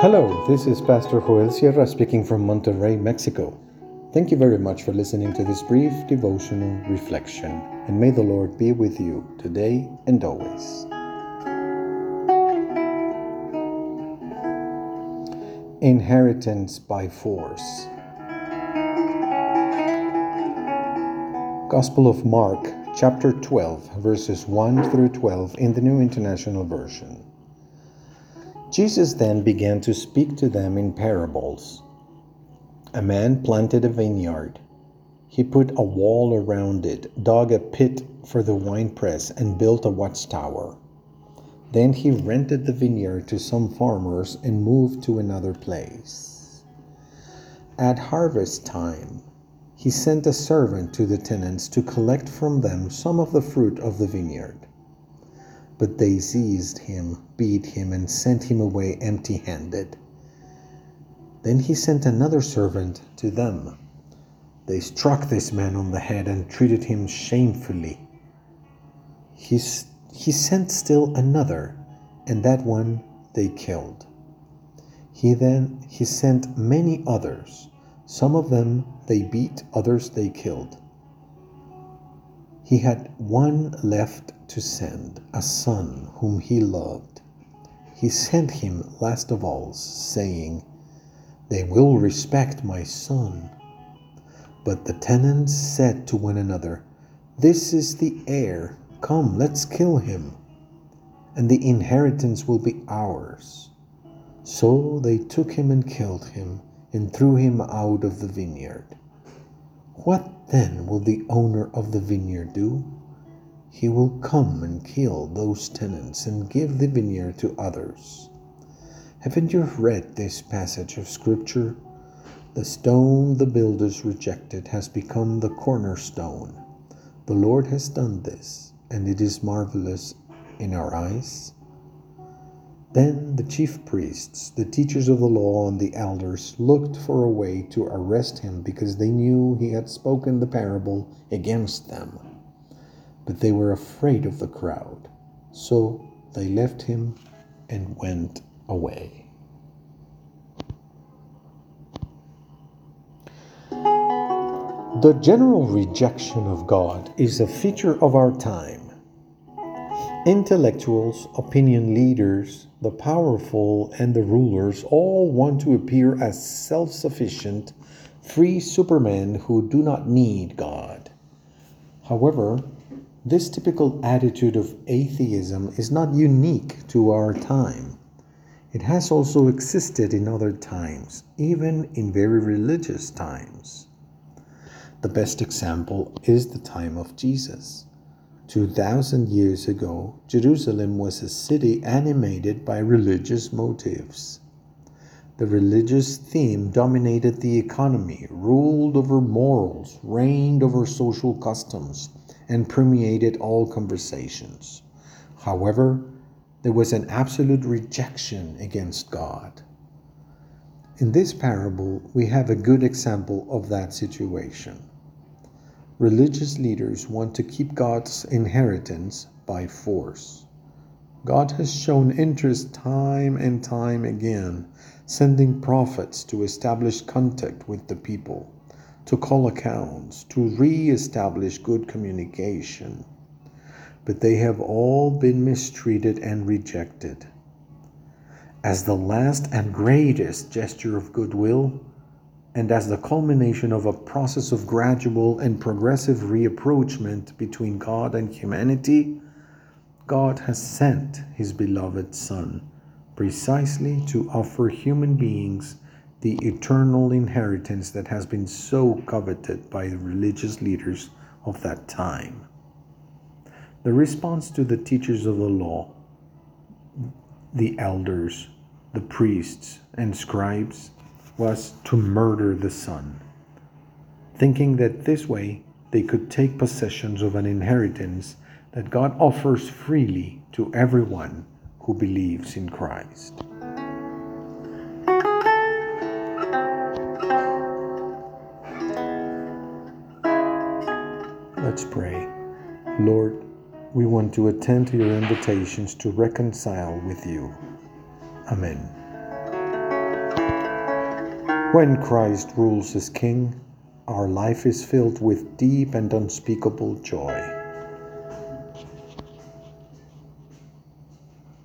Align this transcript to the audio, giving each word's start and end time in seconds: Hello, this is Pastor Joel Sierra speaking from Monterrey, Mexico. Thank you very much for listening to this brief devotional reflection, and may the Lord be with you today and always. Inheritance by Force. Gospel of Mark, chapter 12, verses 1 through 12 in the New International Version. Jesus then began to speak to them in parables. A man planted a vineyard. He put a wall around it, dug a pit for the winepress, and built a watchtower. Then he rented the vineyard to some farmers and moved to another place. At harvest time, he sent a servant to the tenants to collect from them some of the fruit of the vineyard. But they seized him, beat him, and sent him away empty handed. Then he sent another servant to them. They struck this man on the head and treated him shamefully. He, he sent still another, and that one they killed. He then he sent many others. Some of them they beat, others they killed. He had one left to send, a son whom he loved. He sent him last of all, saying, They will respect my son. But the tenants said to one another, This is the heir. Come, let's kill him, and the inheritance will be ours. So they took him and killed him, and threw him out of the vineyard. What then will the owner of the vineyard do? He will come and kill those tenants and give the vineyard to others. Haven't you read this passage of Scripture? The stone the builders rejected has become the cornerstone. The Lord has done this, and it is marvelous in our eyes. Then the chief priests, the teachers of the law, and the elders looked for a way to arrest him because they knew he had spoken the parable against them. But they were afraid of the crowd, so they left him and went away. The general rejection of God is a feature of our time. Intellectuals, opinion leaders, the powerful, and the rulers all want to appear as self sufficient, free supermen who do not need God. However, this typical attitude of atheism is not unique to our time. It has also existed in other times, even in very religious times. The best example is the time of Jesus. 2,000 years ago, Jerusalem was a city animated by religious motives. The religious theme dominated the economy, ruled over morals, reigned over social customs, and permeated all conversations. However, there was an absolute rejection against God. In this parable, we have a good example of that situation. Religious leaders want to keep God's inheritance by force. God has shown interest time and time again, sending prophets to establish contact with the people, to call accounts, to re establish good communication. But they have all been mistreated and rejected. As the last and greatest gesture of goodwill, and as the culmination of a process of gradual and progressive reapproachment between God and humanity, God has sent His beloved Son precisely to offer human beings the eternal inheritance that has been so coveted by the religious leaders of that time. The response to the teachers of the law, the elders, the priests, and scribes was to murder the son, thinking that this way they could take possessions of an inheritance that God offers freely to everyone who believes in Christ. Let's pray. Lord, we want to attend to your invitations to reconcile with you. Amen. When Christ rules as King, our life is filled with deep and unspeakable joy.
Hello, 0.00 0.46
this 0.46 0.66
is 0.66 0.80
Pastor 0.80 1.20
Joel 1.20 1.50
Sierra 1.50 1.84
speaking 1.84 2.22
from 2.24 2.46
Monterrey, 2.46 2.96
Mexico. 2.96 3.58
Thank 4.12 4.30
you 4.30 4.36
very 4.36 4.56
much 4.56 4.84
for 4.84 4.92
listening 4.92 5.32
to 5.32 5.42
this 5.42 5.60
brief 5.64 5.92
devotional 6.06 6.78
reflection, 6.88 7.50
and 7.88 7.98
may 7.98 8.12
the 8.12 8.22
Lord 8.22 8.56
be 8.56 8.70
with 8.70 9.00
you 9.00 9.26
today 9.40 9.90
and 10.06 10.22
always. 10.22 10.84
Inheritance 15.80 16.78
by 16.78 17.08
Force. 17.08 17.88
Gospel 21.68 22.06
of 22.06 22.24
Mark, 22.24 22.72
chapter 22.96 23.32
12, 23.32 23.96
verses 23.96 24.46
1 24.46 24.92
through 24.92 25.08
12 25.08 25.56
in 25.58 25.72
the 25.72 25.80
New 25.80 26.00
International 26.00 26.64
Version. 26.64 27.27
Jesus 28.70 29.14
then 29.14 29.42
began 29.42 29.80
to 29.80 29.94
speak 29.94 30.36
to 30.36 30.48
them 30.48 30.76
in 30.76 30.92
parables. 30.92 31.82
A 32.92 33.00
man 33.00 33.42
planted 33.42 33.84
a 33.84 33.88
vineyard. 33.88 34.58
He 35.26 35.42
put 35.42 35.70
a 35.76 35.82
wall 35.82 36.34
around 36.34 36.84
it, 36.84 37.22
dug 37.24 37.50
a 37.50 37.58
pit 37.58 38.02
for 38.24 38.42
the 38.42 38.54
winepress, 38.54 39.30
and 39.30 39.58
built 39.58 39.84
a 39.84 39.90
watchtower. 39.90 40.76
Then 41.72 41.92
he 41.92 42.10
rented 42.10 42.66
the 42.66 42.72
vineyard 42.72 43.28
to 43.28 43.38
some 43.38 43.68
farmers 43.68 44.36
and 44.42 44.62
moved 44.62 45.02
to 45.04 45.18
another 45.18 45.54
place. 45.54 46.62
At 47.78 47.98
harvest 47.98 48.66
time, 48.66 49.22
he 49.76 49.90
sent 49.90 50.26
a 50.26 50.32
servant 50.32 50.92
to 50.94 51.06
the 51.06 51.18
tenants 51.18 51.68
to 51.68 51.82
collect 51.82 52.28
from 52.28 52.60
them 52.60 52.90
some 52.90 53.20
of 53.20 53.32
the 53.32 53.42
fruit 53.42 53.78
of 53.78 53.98
the 53.98 54.06
vineyard. 54.06 54.66
But 55.78 55.98
they 55.98 56.18
seized 56.18 56.78
him, 56.78 57.22
beat 57.36 57.64
him, 57.64 57.92
and 57.92 58.10
sent 58.10 58.44
him 58.44 58.60
away 58.60 58.98
empty 59.00 59.36
handed. 59.38 59.96
Then 61.42 61.60
he 61.60 61.74
sent 61.74 62.04
another 62.04 62.42
servant 62.42 63.00
to 63.16 63.30
them. 63.30 63.78
They 64.66 64.80
struck 64.80 65.28
this 65.28 65.52
man 65.52 65.76
on 65.76 65.92
the 65.92 66.00
head 66.00 66.26
and 66.28 66.48
treated 66.50 66.84
him 66.84 67.06
shamefully. 67.06 68.00
He, 69.34 69.60
he 70.12 70.32
sent 70.32 70.70
still 70.72 71.14
another, 71.14 71.76
and 72.26 72.42
that 72.42 72.64
one 72.64 73.02
they 73.34 73.48
killed. 73.48 74.04
He 75.12 75.34
then 75.34 75.84
he 75.88 76.04
sent 76.04 76.58
many 76.58 77.02
others. 77.06 77.68
Some 78.04 78.34
of 78.34 78.50
them 78.50 78.84
they 79.06 79.22
beat, 79.22 79.62
others 79.72 80.10
they 80.10 80.28
killed. 80.28 80.76
He 82.68 82.80
had 82.80 83.10
one 83.16 83.74
left 83.82 84.34
to 84.48 84.60
send, 84.60 85.22
a 85.32 85.40
son 85.40 86.10
whom 86.16 86.38
he 86.38 86.60
loved. 86.60 87.22
He 87.94 88.10
sent 88.10 88.50
him 88.50 88.84
last 89.00 89.30
of 89.30 89.42
all, 89.42 89.72
saying, 89.72 90.62
They 91.48 91.64
will 91.64 91.96
respect 91.96 92.64
my 92.64 92.82
son. 92.82 93.48
But 94.66 94.84
the 94.84 94.92
tenants 94.92 95.54
said 95.54 96.06
to 96.08 96.18
one 96.18 96.36
another, 96.36 96.84
This 97.38 97.72
is 97.72 97.96
the 97.96 98.22
heir. 98.26 98.76
Come, 99.00 99.38
let's 99.38 99.64
kill 99.64 99.96
him, 99.96 100.34
and 101.36 101.48
the 101.48 101.66
inheritance 101.66 102.46
will 102.46 102.58
be 102.58 102.82
ours. 102.86 103.70
So 104.42 105.00
they 105.02 105.16
took 105.16 105.52
him 105.52 105.70
and 105.70 105.88
killed 105.88 106.26
him, 106.26 106.60
and 106.92 107.10
threw 107.10 107.36
him 107.36 107.62
out 107.62 108.04
of 108.04 108.20
the 108.20 108.28
vineyard. 108.28 108.94
What 110.04 110.48
then 110.48 110.86
will 110.86 111.00
the 111.00 111.26
owner 111.28 111.70
of 111.74 111.90
the 111.90 112.00
vineyard 112.00 112.52
do? 112.52 112.84
He 113.68 113.88
will 113.88 114.10
come 114.20 114.62
and 114.62 114.84
kill 114.84 115.26
those 115.26 115.68
tenants 115.68 116.26
and 116.26 116.48
give 116.48 116.78
the 116.78 116.86
vineyard 116.86 117.36
to 117.38 117.54
others. 117.58 118.30
Haven't 119.20 119.52
you 119.52 119.62
read 119.62 120.14
this 120.14 120.40
passage 120.40 120.96
of 120.98 121.08
Scripture? 121.08 121.76
The 122.54 122.64
stone 122.64 123.36
the 123.36 123.46
builders 123.46 124.04
rejected 124.04 124.68
has 124.68 124.88
become 124.88 125.40
the 125.40 125.50
cornerstone. 125.50 126.54
The 127.26 127.34
Lord 127.34 127.66
has 127.66 127.88
done 127.88 128.22
this, 128.22 128.72
and 128.90 129.08
it 129.08 129.20
is 129.20 129.42
marvelous 129.42 130.14
in 130.60 130.74
our 130.74 130.94
eyes. 130.94 131.52
Then 132.92 133.36
the 133.36 133.42
chief 133.42 133.84
priests, 133.84 134.48
the 134.50 134.64
teachers 134.64 135.08
of 135.08 135.20
the 135.20 135.26
law, 135.26 135.68
and 135.68 135.78
the 135.78 135.94
elders 135.94 136.54
looked 136.58 136.96
for 136.96 137.22
a 137.22 137.30
way 137.30 137.62
to 137.70 137.84
arrest 137.84 138.38
him 138.38 138.62
because 138.62 138.96
they 138.96 139.10
knew 139.10 139.56
he 139.60 139.70
had 139.70 139.90
spoken 139.90 140.40
the 140.40 140.46
parable 140.46 141.06
against 141.30 141.88
them. 141.88 142.18
But 143.26 143.40
they 143.40 143.52
were 143.52 143.72
afraid 143.72 144.24
of 144.24 144.38
the 144.38 144.48
crowd, 144.48 145.08
so 145.52 146.02
they 146.32 146.48
left 146.48 146.82
him 146.82 147.14
and 147.68 147.94
went 147.98 148.40
away. 148.68 149.26
The 153.70 155.12
general 155.20 155.66
rejection 155.66 156.46
of 156.46 156.66
God 156.66 157.12
is 157.18 157.40
a 157.40 157.46
feature 157.46 158.02
of 158.02 158.14
our 158.14 158.32
time. 158.32 158.87
Intellectuals, 160.28 161.26
opinion 161.38 161.94
leaders, 161.94 162.66
the 162.82 162.90
powerful, 162.90 163.90
and 163.98 164.12
the 164.12 164.22
rulers 164.22 164.84
all 164.84 165.32
want 165.32 165.58
to 165.62 165.72
appear 165.72 166.22
as 166.22 166.46
self 166.46 166.92
sufficient, 166.92 167.72
free 168.20 168.60
supermen 168.60 169.36
who 169.36 169.66
do 169.66 169.78
not 169.78 170.06
need 170.06 170.54
God. 170.54 171.08
However, 172.10 172.62
this 173.24 173.48
typical 173.48 173.98
attitude 174.04 174.54
of 174.54 174.76
atheism 174.86 175.72
is 175.78 175.90
not 175.90 176.12
unique 176.12 176.86
to 176.88 177.10
our 177.10 177.32
time. 177.32 177.98
It 178.74 178.82
has 178.82 179.10
also 179.10 179.48
existed 179.48 180.12
in 180.12 180.28
other 180.28 180.52
times, 180.52 181.24
even 181.38 181.88
in 181.94 182.12
very 182.12 182.38
religious 182.38 183.08
times. 183.08 183.86
The 185.00 185.08
best 185.08 185.40
example 185.40 186.12
is 186.24 186.48
the 186.48 186.58
time 186.58 186.98
of 186.98 187.16
Jesus. 187.16 187.86
2,000 188.48 189.28
years 189.28 189.68
ago, 189.68 190.18
Jerusalem 190.26 190.96
was 190.96 191.20
a 191.20 191.28
city 191.28 191.84
animated 191.84 192.64
by 192.64 192.78
religious 192.78 193.52
motives. 193.52 194.40
The 195.36 195.46
religious 195.46 196.16
theme 196.16 196.70
dominated 196.70 197.42
the 197.42 197.58
economy, 197.58 198.26
ruled 198.30 198.96
over 198.96 199.20
morals, 199.20 200.00
reigned 200.02 200.62
over 200.62 200.86
social 200.86 201.34
customs, 201.34 202.08
and 202.48 202.66
permeated 202.66 203.36
all 203.36 203.66
conversations. 203.66 204.80
However, 205.40 206.00
there 206.62 206.72
was 206.72 206.94
an 206.94 207.08
absolute 207.10 207.66
rejection 207.66 208.56
against 208.60 209.10
God. 209.10 209.60
In 210.96 211.12
this 211.12 211.34
parable, 211.34 212.00
we 212.14 212.24
have 212.26 212.48
a 212.48 212.56
good 212.56 212.82
example 212.82 213.46
of 213.50 213.68
that 213.68 213.92
situation. 213.92 214.88
Religious 215.98 216.60
leaders 216.60 217.08
want 217.08 217.34
to 217.34 217.42
keep 217.42 217.74
God's 217.74 218.24
inheritance 218.26 219.26
by 219.46 219.66
force. 219.66 220.46
God 221.24 221.50
has 221.52 221.74
shown 221.74 222.12
interest 222.12 222.72
time 222.72 223.36
and 223.36 223.64
time 223.64 224.04
again, 224.04 224.68
sending 225.06 225.60
prophets 225.60 226.22
to 226.22 226.44
establish 226.44 227.00
contact 227.00 227.68
with 227.68 227.88
the 227.88 227.96
people, 227.96 228.48
to 229.06 229.16
call 229.16 229.48
accounts, 229.48 230.22
to 230.28 230.56
re 230.56 230.88
establish 230.88 231.58
good 231.58 231.88
communication. 231.88 233.04
But 234.04 234.20
they 234.20 234.36
have 234.36 234.60
all 234.60 235.10
been 235.10 235.44
mistreated 235.44 236.20
and 236.20 236.46
rejected. 236.46 237.26
As 238.62 238.84
the 238.84 238.94
last 238.94 239.48
and 239.50 239.74
greatest 239.74 240.52
gesture 240.52 240.96
of 240.96 241.12
goodwill, 241.12 241.80
and 242.58 242.72
as 242.72 242.88
the 242.88 242.96
culmination 242.96 243.70
of 243.70 243.86
a 243.86 243.92
process 243.92 244.50
of 244.50 244.66
gradual 244.66 245.38
and 245.38 245.60
progressive 245.60 246.16
reapproachment 246.16 247.36
between 247.38 247.78
God 247.78 248.16
and 248.16 248.34
humanity, 248.34 249.20
God 250.08 250.40
has 250.40 250.60
sent 250.60 251.18
His 251.36 251.52
beloved 251.52 252.16
Son 252.16 252.68
precisely 253.14 254.02
to 254.08 254.28
offer 254.30 254.68
human 254.68 255.14
beings 255.14 255.76
the 256.20 256.36
eternal 256.44 257.12
inheritance 257.12 257.90
that 257.90 258.08
has 258.08 258.26
been 258.26 258.48
so 258.48 259.04
coveted 259.06 259.70
by 259.70 259.86
the 259.86 259.98
religious 259.98 260.60
leaders 260.60 261.10
of 261.44 261.62
that 261.62 261.86
time. 261.86 262.44
The 263.84 263.92
response 263.92 264.50
to 264.50 264.64
the 264.64 264.76
teachers 264.76 265.26
of 265.26 265.36
the 265.36 265.48
law, 265.48 265.92
the 267.54 267.78
elders, 267.78 268.48
the 268.94 269.00
priests, 269.00 269.78
and 269.94 270.16
scribes 270.16 270.90
was 271.38 271.74
to 271.84 271.96
murder 271.96 272.54
the 272.54 272.70
son, 272.70 273.20
thinking 274.34 274.76
that 274.76 275.04
this 275.04 275.26
way 275.26 275.62
they 275.92 276.02
could 276.02 276.30
take 276.30 276.58
possessions 276.58 277.22
of 277.22 277.36
an 277.36 277.46
inheritance 277.46 278.36
that 278.72 278.90
God 278.90 279.16
offers 279.18 279.70
freely 279.70 280.42
to 280.52 280.72
everyone 280.74 281.46
who 281.80 281.94
believes 281.94 282.56
in 282.56 282.68
Christ. 282.68 283.34
Let's 291.56 291.84
pray. 291.84 292.28
Lord, 293.00 293.44
we 293.94 294.04
want 294.04 294.34
to 294.34 294.48
attend 294.48 294.88
to 294.88 294.96
your 294.96 295.12
invitations 295.12 295.94
to 295.96 296.10
reconcile 296.10 297.00
with 297.06 297.24
you. 297.24 297.54
Amen. 298.50 298.97
When 301.72 302.00
Christ 302.02 302.54
rules 302.56 302.96
as 302.96 303.10
King, 303.10 303.54
our 304.06 304.26
life 304.26 304.64
is 304.64 304.82
filled 304.82 305.20
with 305.20 305.58
deep 305.58 305.92
and 305.92 306.10
unspeakable 306.10 306.94
joy. 307.00 307.57